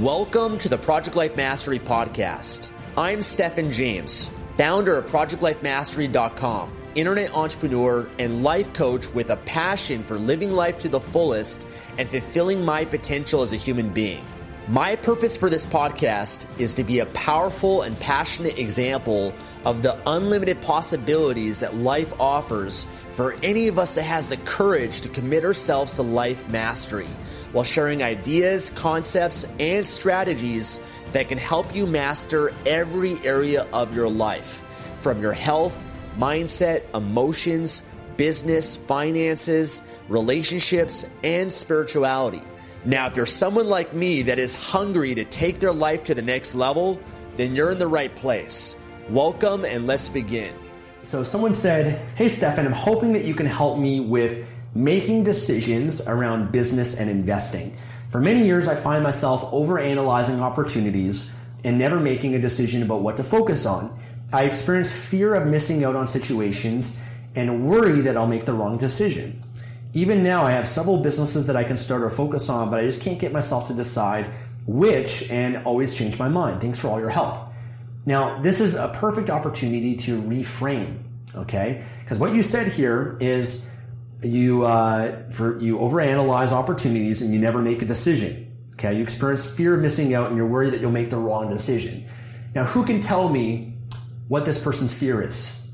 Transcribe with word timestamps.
Welcome 0.00 0.58
to 0.58 0.68
the 0.68 0.76
Project 0.76 1.14
Life 1.14 1.36
Mastery 1.36 1.78
Podcast. 1.78 2.68
I'm 2.98 3.22
Stefan 3.22 3.70
James, 3.70 4.28
founder 4.56 4.96
of 4.96 5.08
ProjectLifeMastery.com, 5.08 6.72
internet 6.96 7.32
entrepreneur 7.32 8.08
and 8.18 8.42
life 8.42 8.72
coach 8.72 9.06
with 9.14 9.30
a 9.30 9.36
passion 9.36 10.02
for 10.02 10.18
living 10.18 10.50
life 10.50 10.78
to 10.78 10.88
the 10.88 10.98
fullest 10.98 11.68
and 11.96 12.08
fulfilling 12.08 12.64
my 12.64 12.84
potential 12.84 13.42
as 13.42 13.52
a 13.52 13.56
human 13.56 13.88
being. 13.88 14.24
My 14.68 14.96
purpose 14.96 15.36
for 15.36 15.50
this 15.50 15.66
podcast 15.66 16.46
is 16.58 16.72
to 16.74 16.84
be 16.84 17.00
a 17.00 17.06
powerful 17.06 17.82
and 17.82 18.00
passionate 18.00 18.58
example 18.58 19.34
of 19.66 19.82
the 19.82 19.98
unlimited 20.08 20.62
possibilities 20.62 21.60
that 21.60 21.76
life 21.76 22.18
offers 22.18 22.86
for 23.12 23.36
any 23.42 23.68
of 23.68 23.78
us 23.78 23.94
that 23.96 24.04
has 24.04 24.30
the 24.30 24.38
courage 24.38 25.02
to 25.02 25.10
commit 25.10 25.44
ourselves 25.44 25.92
to 25.94 26.02
life 26.02 26.48
mastery 26.48 27.08
while 27.52 27.62
sharing 27.62 28.02
ideas, 28.02 28.70
concepts, 28.70 29.46
and 29.60 29.86
strategies 29.86 30.80
that 31.12 31.28
can 31.28 31.36
help 31.36 31.74
you 31.74 31.86
master 31.86 32.50
every 32.64 33.18
area 33.22 33.68
of 33.70 33.94
your 33.94 34.08
life 34.08 34.64
from 34.96 35.20
your 35.20 35.34
health, 35.34 35.84
mindset, 36.16 36.82
emotions, 36.94 37.82
business, 38.16 38.76
finances, 38.76 39.82
relationships, 40.08 41.04
and 41.22 41.52
spirituality. 41.52 42.42
Now, 42.86 43.06
if 43.06 43.16
you're 43.16 43.24
someone 43.24 43.66
like 43.66 43.94
me 43.94 44.20
that 44.24 44.38
is 44.38 44.54
hungry 44.54 45.14
to 45.14 45.24
take 45.24 45.58
their 45.58 45.72
life 45.72 46.04
to 46.04 46.14
the 46.14 46.20
next 46.20 46.54
level, 46.54 47.00
then 47.36 47.56
you're 47.56 47.70
in 47.70 47.78
the 47.78 47.86
right 47.86 48.14
place. 48.14 48.76
Welcome 49.08 49.64
and 49.64 49.86
let's 49.86 50.10
begin. 50.10 50.54
So, 51.02 51.24
someone 51.24 51.54
said, 51.54 51.98
Hey, 52.14 52.28
Stefan, 52.28 52.66
I'm 52.66 52.72
hoping 52.72 53.14
that 53.14 53.24
you 53.24 53.34
can 53.34 53.46
help 53.46 53.78
me 53.78 54.00
with 54.00 54.46
making 54.74 55.24
decisions 55.24 56.06
around 56.06 56.52
business 56.52 57.00
and 57.00 57.08
investing. 57.08 57.74
For 58.10 58.20
many 58.20 58.44
years, 58.44 58.68
I 58.68 58.74
find 58.74 59.02
myself 59.02 59.50
overanalyzing 59.50 60.40
opportunities 60.40 61.32
and 61.64 61.78
never 61.78 61.98
making 61.98 62.34
a 62.34 62.38
decision 62.38 62.82
about 62.82 63.00
what 63.00 63.16
to 63.16 63.24
focus 63.24 63.64
on. 63.64 63.98
I 64.30 64.44
experience 64.44 64.92
fear 64.92 65.34
of 65.34 65.48
missing 65.48 65.84
out 65.84 65.96
on 65.96 66.06
situations 66.06 67.00
and 67.34 67.66
worry 67.66 68.02
that 68.02 68.16
I'll 68.16 68.26
make 68.26 68.44
the 68.44 68.52
wrong 68.52 68.76
decision. 68.76 69.43
Even 69.94 70.24
now, 70.24 70.44
I 70.44 70.50
have 70.50 70.66
several 70.66 70.98
businesses 70.98 71.46
that 71.46 71.56
I 71.56 71.64
can 71.64 71.76
start 71.76 72.02
or 72.02 72.10
focus 72.10 72.48
on, 72.48 72.68
but 72.68 72.80
I 72.80 72.84
just 72.84 73.00
can't 73.00 73.18
get 73.18 73.32
myself 73.32 73.68
to 73.68 73.74
decide 73.74 74.28
which 74.66 75.30
and 75.30 75.58
always 75.58 75.94
change 75.94 76.18
my 76.18 76.28
mind. 76.28 76.60
Thanks 76.60 76.78
for 76.78 76.88
all 76.88 76.98
your 76.98 77.10
help. 77.10 77.48
Now, 78.04 78.42
this 78.42 78.60
is 78.60 78.74
a 78.74 78.88
perfect 78.88 79.30
opportunity 79.30 79.96
to 79.98 80.20
reframe, 80.20 80.98
okay? 81.34 81.84
Because 82.00 82.18
what 82.18 82.34
you 82.34 82.42
said 82.42 82.72
here 82.72 83.16
is 83.20 83.68
you 84.22 84.64
uh, 84.64 85.30
for 85.30 85.60
you 85.60 85.78
overanalyze 85.78 86.50
opportunities 86.50 87.22
and 87.22 87.32
you 87.32 87.38
never 87.38 87.60
make 87.60 87.82
a 87.82 87.84
decision. 87.84 88.40
Okay, 88.72 88.96
you 88.96 89.02
experience 89.02 89.46
fear 89.46 89.74
of 89.74 89.80
missing 89.80 90.14
out 90.14 90.28
and 90.28 90.36
you're 90.36 90.48
worried 90.48 90.72
that 90.72 90.80
you'll 90.80 90.90
make 90.90 91.10
the 91.10 91.16
wrong 91.16 91.48
decision. 91.50 92.04
Now, 92.54 92.64
who 92.64 92.84
can 92.84 93.00
tell 93.00 93.28
me 93.28 93.78
what 94.26 94.44
this 94.44 94.60
person's 94.60 94.92
fear 94.92 95.22
is? 95.22 95.64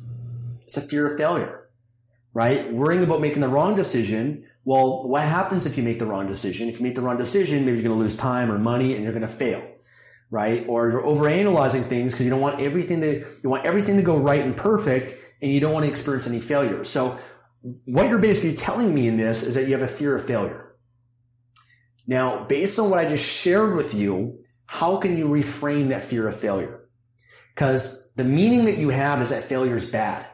It's 0.67 0.77
a 0.77 0.83
fear 0.83 1.11
of 1.11 1.17
failure, 1.17 1.60
right? 2.33 2.73
Worrying 2.73 3.03
about 3.03 3.21
making 3.21 3.41
the 3.41 3.49
wrong 3.49 3.77
decision. 3.77 4.47
Well, 4.65 5.09
what 5.09 5.23
happens 5.23 5.67
if 5.67 5.77
you 5.77 5.83
make 5.83 5.99
the 5.99 6.07
wrong 6.07 6.27
decision? 6.27 6.69
If 6.69 6.79
you 6.79 6.85
make 6.85 6.95
the 6.95 7.03
wrong 7.03 7.17
decision, 7.17 7.65
maybe 7.65 7.79
you're 7.79 7.89
going 7.89 7.97
to 7.97 8.03
lose 8.03 8.17
time 8.17 8.51
or 8.53 8.59
money 8.59 8.95
and 8.95 9.03
you're 9.03 9.13
going 9.13 9.23
to 9.23 9.29
fail, 9.29 9.67
right? 10.31 10.65
Or 10.69 10.91
you're 10.91 11.03
overanalyzing 11.03 11.87
things 11.87 12.13
because 12.13 12.25
you 12.25 12.31
don't 12.31 12.41
want 12.41 12.61
everything 12.61 13.01
to 13.01 13.27
you 13.43 13.51
want 13.51 13.65
everything 13.65 13.97
to 13.97 14.03
go 14.03 14.19
right 14.19 14.41
and 14.41 14.57
perfect, 14.57 15.15
and 15.43 15.53
you 15.53 15.61
don't 15.61 15.73
want 15.73 15.87
to 15.87 15.91
experience 15.91 16.27
any 16.27 16.41
failure. 16.41 16.85
So 16.85 17.19
what 17.85 18.09
you're 18.09 18.19
basically 18.19 18.57
telling 18.57 18.95
me 18.95 19.09
in 19.09 19.17
this 19.17 19.43
is 19.43 19.55
that 19.55 19.67
you 19.67 19.73
have 19.73 19.83
a 19.83 19.93
fear 19.93 20.15
of 20.17 20.25
failure. 20.25 20.75
Now, 22.07 22.45
based 22.45 22.79
on 22.79 22.91
what 22.91 22.99
I 22.99 23.09
just 23.09 23.25
shared 23.25 23.77
with 23.77 23.95
you, 23.95 24.45
how 24.67 24.97
can 24.97 25.17
you 25.17 25.29
reframe 25.29 25.89
that 25.89 26.05
fear 26.05 26.29
of 26.29 26.39
failure? 26.39 26.89
Because 27.55 28.13
the 28.15 28.25
meaning 28.25 28.65
that 28.65 28.79
you 28.79 28.89
have 28.91 29.21
is 29.23 29.31
that 29.31 29.45
failure 29.45 29.77
is 29.77 29.91
bad, 29.91 30.27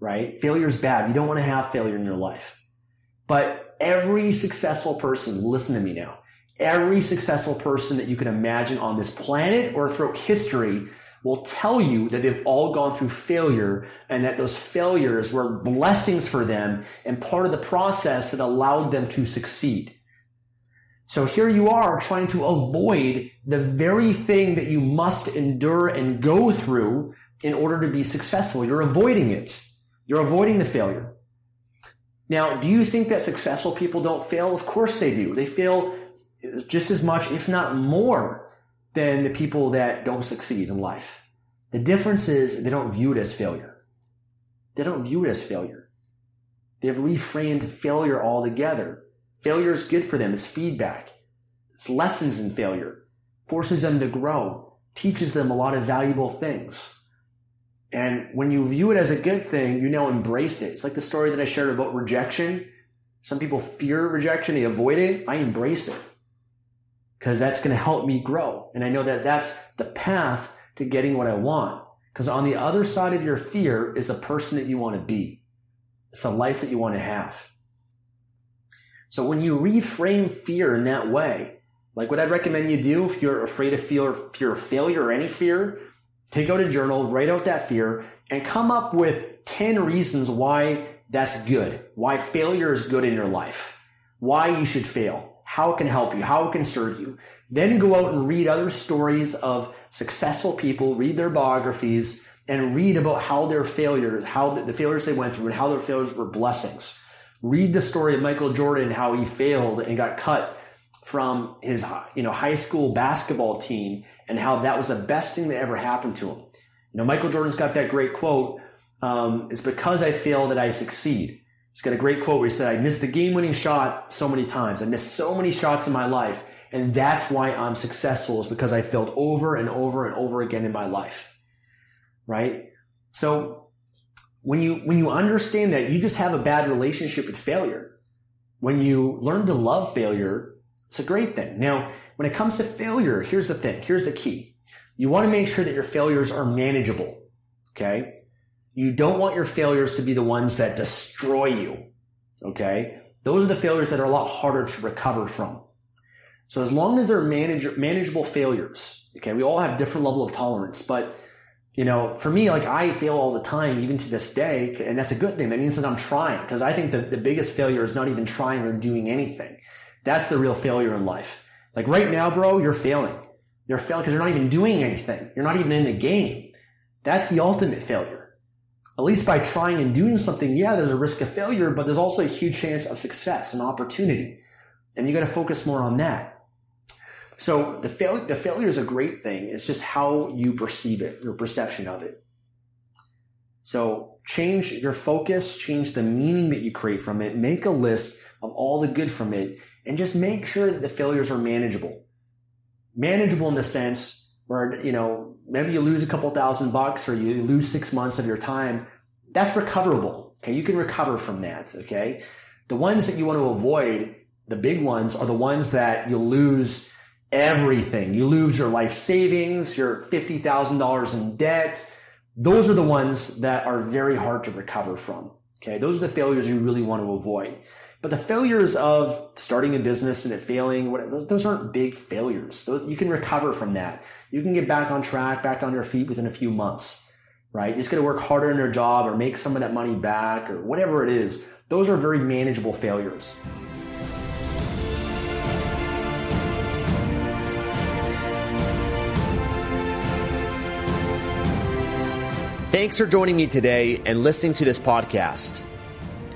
right? 0.00 0.40
Failure 0.40 0.68
is 0.68 0.80
bad. 0.80 1.08
You 1.08 1.14
don't 1.14 1.28
want 1.28 1.38
to 1.38 1.44
have 1.44 1.70
failure 1.70 1.96
in 1.96 2.04
your 2.04 2.16
life. 2.16 2.64
But 3.26 3.76
every 3.80 4.32
successful 4.32 4.94
person, 4.94 5.42
listen 5.42 5.74
to 5.74 5.80
me 5.80 5.92
now, 5.92 6.18
every 6.58 7.02
successful 7.02 7.54
person 7.54 7.98
that 7.98 8.08
you 8.08 8.16
can 8.16 8.28
imagine 8.28 8.78
on 8.78 8.96
this 8.96 9.10
planet 9.10 9.74
or 9.74 9.92
throughout 9.92 10.16
history 10.16 10.88
will 11.24 11.42
tell 11.42 11.80
you 11.80 12.08
that 12.08 12.22
they've 12.22 12.42
all 12.46 12.72
gone 12.72 12.96
through 12.96 13.10
failure 13.10 13.88
and 14.08 14.24
that 14.24 14.38
those 14.38 14.56
failures 14.56 15.32
were 15.32 15.58
blessings 15.62 16.28
for 16.28 16.44
them 16.44 16.84
and 17.04 17.20
part 17.20 17.44
of 17.44 17.52
the 17.52 17.58
process 17.58 18.30
that 18.30 18.40
allowed 18.40 18.90
them 18.90 19.08
to 19.08 19.26
succeed. 19.26 19.94
So 21.06 21.24
here 21.24 21.48
you 21.48 21.70
are 21.70 22.00
trying 22.00 22.28
to 22.28 22.44
avoid 22.44 23.30
the 23.46 23.58
very 23.58 24.12
thing 24.12 24.56
that 24.56 24.66
you 24.66 24.80
must 24.80 25.28
endure 25.28 25.88
and 25.88 26.22
go 26.22 26.52
through 26.52 27.14
in 27.42 27.54
order 27.54 27.80
to 27.80 27.88
be 27.88 28.04
successful. 28.04 28.64
You're 28.64 28.82
avoiding 28.82 29.30
it. 29.30 29.64
You're 30.08 30.22
avoiding 30.22 30.58
the 30.58 30.64
failure. 30.64 31.14
Now, 32.30 32.60
do 32.60 32.66
you 32.66 32.84
think 32.84 33.10
that 33.10 33.22
successful 33.22 33.72
people 33.72 34.02
don't 34.02 34.26
fail? 34.26 34.54
Of 34.54 34.64
course 34.66 34.98
they 34.98 35.14
do. 35.14 35.34
They 35.34 35.46
fail 35.46 35.96
just 36.66 36.90
as 36.90 37.02
much, 37.02 37.30
if 37.30 37.46
not 37.46 37.76
more, 37.76 38.50
than 38.94 39.22
the 39.22 39.30
people 39.30 39.70
that 39.70 40.06
don't 40.06 40.24
succeed 40.24 40.70
in 40.70 40.78
life. 40.78 41.28
The 41.72 41.78
difference 41.78 42.26
is 42.28 42.64
they 42.64 42.70
don't 42.70 42.92
view 42.92 43.12
it 43.12 43.18
as 43.18 43.34
failure. 43.34 43.84
They 44.76 44.82
don't 44.82 45.04
view 45.04 45.24
it 45.24 45.28
as 45.28 45.42
failure. 45.42 45.90
They've 46.80 46.96
reframed 46.96 47.64
failure 47.64 48.22
altogether. 48.22 49.04
Failure 49.42 49.72
is 49.72 49.86
good 49.86 50.04
for 50.04 50.16
them. 50.16 50.32
It's 50.32 50.46
feedback. 50.46 51.10
It's 51.74 51.90
lessons 51.90 52.40
in 52.40 52.50
failure. 52.50 53.04
Forces 53.46 53.82
them 53.82 54.00
to 54.00 54.08
grow. 54.08 54.72
Teaches 54.94 55.34
them 55.34 55.50
a 55.50 55.56
lot 55.56 55.74
of 55.74 55.82
valuable 55.82 56.30
things. 56.30 56.97
And 57.92 58.28
when 58.34 58.50
you 58.50 58.68
view 58.68 58.90
it 58.90 58.96
as 58.96 59.10
a 59.10 59.20
good 59.20 59.46
thing, 59.46 59.80
you 59.80 59.88
now 59.88 60.08
embrace 60.08 60.60
it. 60.62 60.72
It's 60.72 60.84
like 60.84 60.94
the 60.94 61.00
story 61.00 61.30
that 61.30 61.40
I 61.40 61.46
shared 61.46 61.70
about 61.70 61.94
rejection. 61.94 62.70
Some 63.22 63.38
people 63.38 63.60
fear 63.60 64.06
rejection. 64.06 64.54
They 64.54 64.64
avoid 64.64 64.98
it. 64.98 65.24
I 65.26 65.36
embrace 65.36 65.88
it 65.88 65.98
because 67.18 67.38
that's 67.38 67.58
going 67.58 67.70
to 67.70 67.82
help 67.82 68.06
me 68.06 68.20
grow. 68.20 68.70
And 68.74 68.84
I 68.84 68.90
know 68.90 69.02
that 69.02 69.24
that's 69.24 69.72
the 69.72 69.84
path 69.84 70.52
to 70.76 70.84
getting 70.84 71.16
what 71.16 71.26
I 71.26 71.34
want. 71.34 71.84
Because 72.12 72.28
on 72.28 72.44
the 72.44 72.56
other 72.56 72.84
side 72.84 73.12
of 73.12 73.24
your 73.24 73.36
fear 73.36 73.94
is 73.96 74.08
the 74.08 74.14
person 74.14 74.58
that 74.58 74.66
you 74.66 74.78
want 74.78 74.96
to 74.96 75.00
be. 75.00 75.42
It's 76.12 76.22
the 76.22 76.30
life 76.30 76.60
that 76.60 76.70
you 76.70 76.78
want 76.78 76.94
to 76.94 77.00
have. 77.00 77.52
So 79.08 79.26
when 79.26 79.40
you 79.40 79.58
reframe 79.58 80.30
fear 80.30 80.74
in 80.74 80.84
that 80.84 81.08
way, 81.08 81.60
like 81.94 82.10
what 82.10 82.20
I'd 82.20 82.30
recommend 82.30 82.70
you 82.70 82.82
do 82.82 83.10
if 83.10 83.22
you're 83.22 83.42
afraid 83.42 83.72
of 83.72 83.80
fear, 83.80 84.12
fear 84.12 84.52
of 84.52 84.60
failure 84.60 85.04
or 85.04 85.12
any 85.12 85.28
fear, 85.28 85.80
take 86.30 86.50
out 86.50 86.60
a 86.60 86.68
journal, 86.68 87.04
write 87.04 87.28
out 87.28 87.44
that 87.46 87.68
fear, 87.68 88.04
and 88.30 88.44
come 88.44 88.70
up 88.70 88.94
with 88.94 89.44
10 89.46 89.84
reasons 89.84 90.30
why 90.30 90.86
that's 91.10 91.42
good, 91.44 91.84
why 91.94 92.18
failure 92.18 92.72
is 92.72 92.86
good 92.86 93.04
in 93.04 93.14
your 93.14 93.28
life, 93.28 93.80
why 94.18 94.48
you 94.58 94.66
should 94.66 94.86
fail 94.86 95.28
how 95.48 95.72
it 95.72 95.78
can 95.78 95.86
help 95.86 96.14
you, 96.14 96.22
how 96.22 96.46
it 96.46 96.52
can 96.52 96.66
serve 96.66 97.00
you. 97.00 97.16
Then 97.50 97.78
go 97.78 97.94
out 97.94 98.12
and 98.12 98.28
read 98.28 98.48
other 98.48 98.68
stories 98.68 99.34
of 99.34 99.74
successful 99.88 100.52
people, 100.52 100.94
read 100.94 101.16
their 101.16 101.30
biographies, 101.30 102.28
and 102.46 102.76
read 102.76 102.98
about 102.98 103.22
how 103.22 103.46
their 103.46 103.64
failures, 103.64 104.24
how 104.24 104.50
the 104.50 104.74
failures 104.74 105.06
they 105.06 105.14
went 105.14 105.34
through, 105.34 105.46
and 105.46 105.54
how 105.54 105.68
their 105.68 105.80
failures 105.80 106.12
were 106.12 106.26
blessings. 106.26 107.02
Read 107.40 107.72
the 107.72 107.80
story 107.80 108.14
of 108.14 108.20
Michael 108.20 108.52
Jordan, 108.52 108.90
how 108.90 109.14
he 109.14 109.24
failed 109.24 109.80
and 109.80 109.96
got 109.96 110.18
cut 110.18 110.57
from 111.08 111.56
his 111.62 111.82
you 112.14 112.22
know 112.22 112.30
high 112.30 112.54
school 112.54 112.92
basketball 112.92 113.62
team 113.62 114.04
and 114.28 114.38
how 114.38 114.58
that 114.58 114.76
was 114.76 114.88
the 114.88 114.94
best 114.94 115.34
thing 115.34 115.48
that 115.48 115.56
ever 115.56 115.74
happened 115.74 116.18
to 116.18 116.28
him. 116.28 116.38
You 116.38 116.98
know, 116.98 117.06
Michael 117.06 117.30
Jordan's 117.30 117.54
got 117.54 117.72
that 117.74 117.88
great 117.88 118.12
quote. 118.12 118.60
Um, 119.00 119.48
it's 119.50 119.62
because 119.62 120.02
I 120.02 120.12
fail 120.12 120.48
that 120.48 120.58
I 120.58 120.68
succeed. 120.68 121.40
He's 121.72 121.80
got 121.80 121.94
a 121.94 121.96
great 121.96 122.22
quote 122.22 122.40
where 122.40 122.48
he 122.50 122.54
said, 122.54 122.76
"I 122.76 122.82
missed 122.82 123.00
the 123.00 123.06
game-winning 123.06 123.54
shot 123.54 124.12
so 124.12 124.28
many 124.28 124.44
times. 124.44 124.82
I 124.82 124.84
missed 124.84 125.14
so 125.14 125.34
many 125.34 125.50
shots 125.50 125.86
in 125.86 125.94
my 125.94 126.04
life, 126.04 126.44
and 126.72 126.92
that's 126.92 127.30
why 127.30 127.54
I'm 127.54 127.74
successful. 127.74 128.42
Is 128.42 128.48
because 128.48 128.74
I 128.74 128.82
failed 128.82 129.10
over 129.16 129.56
and 129.56 129.70
over 129.70 130.06
and 130.06 130.14
over 130.14 130.42
again 130.42 130.66
in 130.66 130.72
my 130.72 130.88
life." 130.88 131.34
Right. 132.26 132.64
So 133.12 133.70
when 134.42 134.60
you 134.60 134.74
when 134.84 134.98
you 134.98 135.08
understand 135.08 135.72
that, 135.72 135.88
you 135.88 136.02
just 136.02 136.16
have 136.16 136.34
a 136.34 136.38
bad 136.38 136.68
relationship 136.68 137.24
with 137.26 137.38
failure. 137.38 137.98
When 138.60 138.82
you 138.82 139.18
learn 139.22 139.46
to 139.46 139.54
love 139.54 139.94
failure, 139.94 140.47
it's 140.88 140.98
a 140.98 141.04
great 141.04 141.36
thing. 141.36 141.58
Now, 141.58 141.92
when 142.16 142.30
it 142.30 142.34
comes 142.34 142.56
to 142.56 142.64
failure, 142.64 143.20
here's 143.20 143.46
the 143.46 143.54
thing. 143.54 143.82
Here's 143.82 144.04
the 144.04 144.12
key. 144.12 144.56
You 144.96 145.08
want 145.08 145.26
to 145.26 145.30
make 145.30 145.46
sure 145.46 145.64
that 145.64 145.74
your 145.74 145.84
failures 145.84 146.32
are 146.32 146.44
manageable. 146.44 147.22
Okay. 147.70 148.22
You 148.74 148.92
don't 148.92 149.20
want 149.20 149.36
your 149.36 149.44
failures 149.44 149.96
to 149.96 150.02
be 150.02 150.14
the 150.14 150.22
ones 150.22 150.56
that 150.56 150.76
destroy 150.76 151.46
you. 151.46 151.84
Okay. 152.42 153.00
Those 153.22 153.44
are 153.44 153.48
the 153.48 153.56
failures 153.56 153.90
that 153.90 154.00
are 154.00 154.06
a 154.06 154.10
lot 154.10 154.28
harder 154.28 154.66
to 154.66 154.80
recover 154.80 155.28
from. 155.28 155.62
So 156.48 156.62
as 156.62 156.72
long 156.72 156.98
as 156.98 157.06
they're 157.06 157.22
manage- 157.22 157.76
manageable 157.76 158.24
failures, 158.24 159.10
okay, 159.18 159.34
we 159.34 159.42
all 159.42 159.58
have 159.58 159.78
different 159.78 160.06
level 160.06 160.24
of 160.24 160.32
tolerance, 160.32 160.82
but 160.82 161.14
you 161.74 161.84
know, 161.84 162.14
for 162.14 162.30
me, 162.30 162.50
like 162.50 162.64
I 162.64 162.92
fail 162.92 163.14
all 163.14 163.34
the 163.34 163.42
time, 163.42 163.78
even 163.78 163.98
to 163.98 164.08
this 164.08 164.34
day, 164.34 164.74
and 164.84 164.98
that's 164.98 165.12
a 165.12 165.14
good 165.14 165.36
thing. 165.36 165.50
That 165.50 165.60
means 165.60 165.76
that 165.76 165.84
I'm 165.84 165.96
trying 165.96 166.40
because 166.42 166.60
I 166.60 166.72
think 166.72 166.90
that 166.90 167.12
the 167.12 167.16
biggest 167.16 167.52
failure 167.52 167.84
is 167.84 167.94
not 167.94 168.08
even 168.08 168.24
trying 168.24 168.62
or 168.62 168.72
doing 168.72 169.08
anything. 169.08 169.58
That's 170.08 170.28
the 170.28 170.38
real 170.38 170.54
failure 170.54 170.94
in 170.94 171.04
life. 171.04 171.46
Like 171.76 171.86
right 171.86 172.10
now, 172.10 172.30
bro, 172.30 172.56
you're 172.56 172.72
failing. 172.72 173.14
You're 173.66 173.76
failing 173.76 174.04
because 174.04 174.14
you're 174.14 174.22
not 174.22 174.30
even 174.30 174.48
doing 174.48 174.82
anything. 174.82 175.30
You're 175.36 175.44
not 175.44 175.58
even 175.58 175.70
in 175.70 175.84
the 175.84 175.92
game. 175.92 176.52
That's 177.04 177.26
the 177.26 177.40
ultimate 177.40 177.82
failure. 177.82 178.38
At 178.98 179.04
least 179.04 179.26
by 179.26 179.38
trying 179.38 179.82
and 179.82 179.94
doing 179.94 180.16
something, 180.16 180.56
yeah, 180.56 180.76
there's 180.76 180.90
a 180.90 180.96
risk 180.96 181.20
of 181.20 181.28
failure, 181.28 181.72
but 181.72 181.84
there's 181.84 181.98
also 181.98 182.22
a 182.22 182.26
huge 182.26 182.56
chance 182.56 182.86
of 182.86 182.98
success 182.98 183.52
and 183.52 183.60
opportunity. 183.60 184.40
And 184.96 185.06
you 185.06 185.12
got 185.12 185.20
to 185.20 185.26
focus 185.26 185.66
more 185.66 185.82
on 185.82 185.98
that. 185.98 186.42
So 187.36 187.78
the 187.78 187.90
fail 187.90 188.16
the 188.16 188.34
failure 188.34 188.66
is 188.66 188.78
a 188.78 188.84
great 188.84 189.22
thing. 189.22 189.50
It's 189.50 189.66
just 189.66 189.82
how 189.82 190.32
you 190.34 190.54
perceive 190.54 191.02
it, 191.02 191.22
your 191.22 191.34
perception 191.34 191.86
of 191.86 192.02
it. 192.02 192.24
So 193.62 194.20
change 194.24 194.72
your 194.72 194.94
focus, 194.94 195.58
change 195.58 195.92
the 195.92 196.02
meaning 196.02 196.48
that 196.48 196.62
you 196.62 196.72
create 196.72 197.02
from 197.02 197.20
it, 197.20 197.36
make 197.36 197.66
a 197.66 197.70
list 197.70 198.18
of 198.42 198.52
all 198.52 198.80
the 198.80 198.88
good 198.88 199.10
from 199.10 199.34
it, 199.34 199.58
and 199.86 199.98
just 199.98 200.14
make 200.14 200.46
sure 200.46 200.70
that 200.70 200.82
the 200.82 200.88
failures 200.88 201.30
are 201.30 201.38
manageable. 201.38 202.04
Manageable 202.96 203.48
in 203.48 203.54
the 203.54 203.62
sense 203.62 204.36
where, 204.46 204.80
you 204.84 204.92
know, 204.92 205.36
maybe 205.48 205.72
you 205.72 205.80
lose 205.80 206.02
a 206.02 206.06
couple 206.06 206.30
thousand 206.30 206.72
bucks 206.72 207.08
or 207.08 207.14
you 207.14 207.42
lose 207.42 207.68
six 207.68 207.92
months 207.92 208.18
of 208.18 208.26
your 208.26 208.38
time. 208.38 208.86
That's 209.32 209.56
recoverable. 209.56 210.36
Okay. 210.42 210.52
You 210.52 210.62
can 210.62 210.76
recover 210.76 211.18
from 211.18 211.42
that. 211.42 211.74
Okay. 211.74 212.22
The 212.68 212.76
ones 212.76 213.06
that 213.06 213.16
you 213.16 213.26
want 213.26 213.38
to 213.38 213.48
avoid, 213.48 214.14
the 214.46 214.56
big 214.56 214.82
ones 214.82 215.16
are 215.16 215.26
the 215.26 215.32
ones 215.32 215.72
that 215.72 216.10
you 216.10 216.18
lose 216.18 216.92
everything. 217.32 218.14
You 218.14 218.26
lose 218.26 218.58
your 218.58 218.68
life 218.68 218.92
savings, 218.92 219.76
your 219.76 220.04
$50,000 220.04 221.14
in 221.14 221.36
debt. 221.36 221.94
Those 222.36 222.70
are 222.70 222.74
the 222.74 222.82
ones 222.82 223.40
that 223.40 223.66
are 223.66 223.80
very 223.80 224.16
hard 224.16 224.44
to 224.44 224.50
recover 224.50 224.96
from. 224.96 225.32
Okay. 225.62 225.78
Those 225.78 225.96
are 225.96 226.06
the 226.06 226.08
failures 226.08 226.48
you 226.48 226.58
really 226.60 226.82
want 226.82 227.02
to 227.02 227.12
avoid. 227.12 227.58
But 228.00 228.12
the 228.12 228.16
failures 228.16 228.76
of 228.76 229.28
starting 229.34 229.74
a 229.74 229.80
business 229.80 230.24
and 230.24 230.32
it 230.32 230.38
failing, 230.38 230.92
those, 231.26 231.44
aren't 231.44 231.72
big 231.72 231.96
failures. 231.96 232.68
You 232.86 232.96
can 232.96 233.10
recover 233.10 233.52
from 233.52 233.74
that. 233.74 234.04
You 234.30 234.40
can 234.42 234.54
get 234.54 234.68
back 234.68 234.92
on 234.92 235.02
track, 235.02 235.42
back 235.42 235.64
on 235.64 235.72
your 235.72 235.82
feet 235.82 236.08
within 236.08 236.26
a 236.26 236.30
few 236.30 236.50
months, 236.52 237.12
right? 237.52 237.70
You 237.70 237.76
just 237.76 237.90
got 237.90 237.96
to 237.96 238.04
work 238.04 238.20
harder 238.20 238.52
in 238.52 238.56
your 238.56 238.70
job 238.70 239.06
or 239.06 239.16
make 239.16 239.36
some 239.36 239.56
of 239.56 239.60
that 239.62 239.74
money 239.74 239.96
back 239.96 240.48
or 240.48 240.62
whatever 240.62 241.02
it 241.02 241.10
is. 241.10 241.48
Those 241.70 241.88
are 241.88 241.96
very 241.96 242.20
manageable 242.20 242.72
failures. 242.72 243.34
Thanks 252.70 252.96
for 252.96 253.06
joining 253.06 253.34
me 253.34 253.48
today 253.48 254.00
and 254.06 254.22
listening 254.22 254.52
to 254.52 254.64
this 254.64 254.78
podcast. 254.78 255.64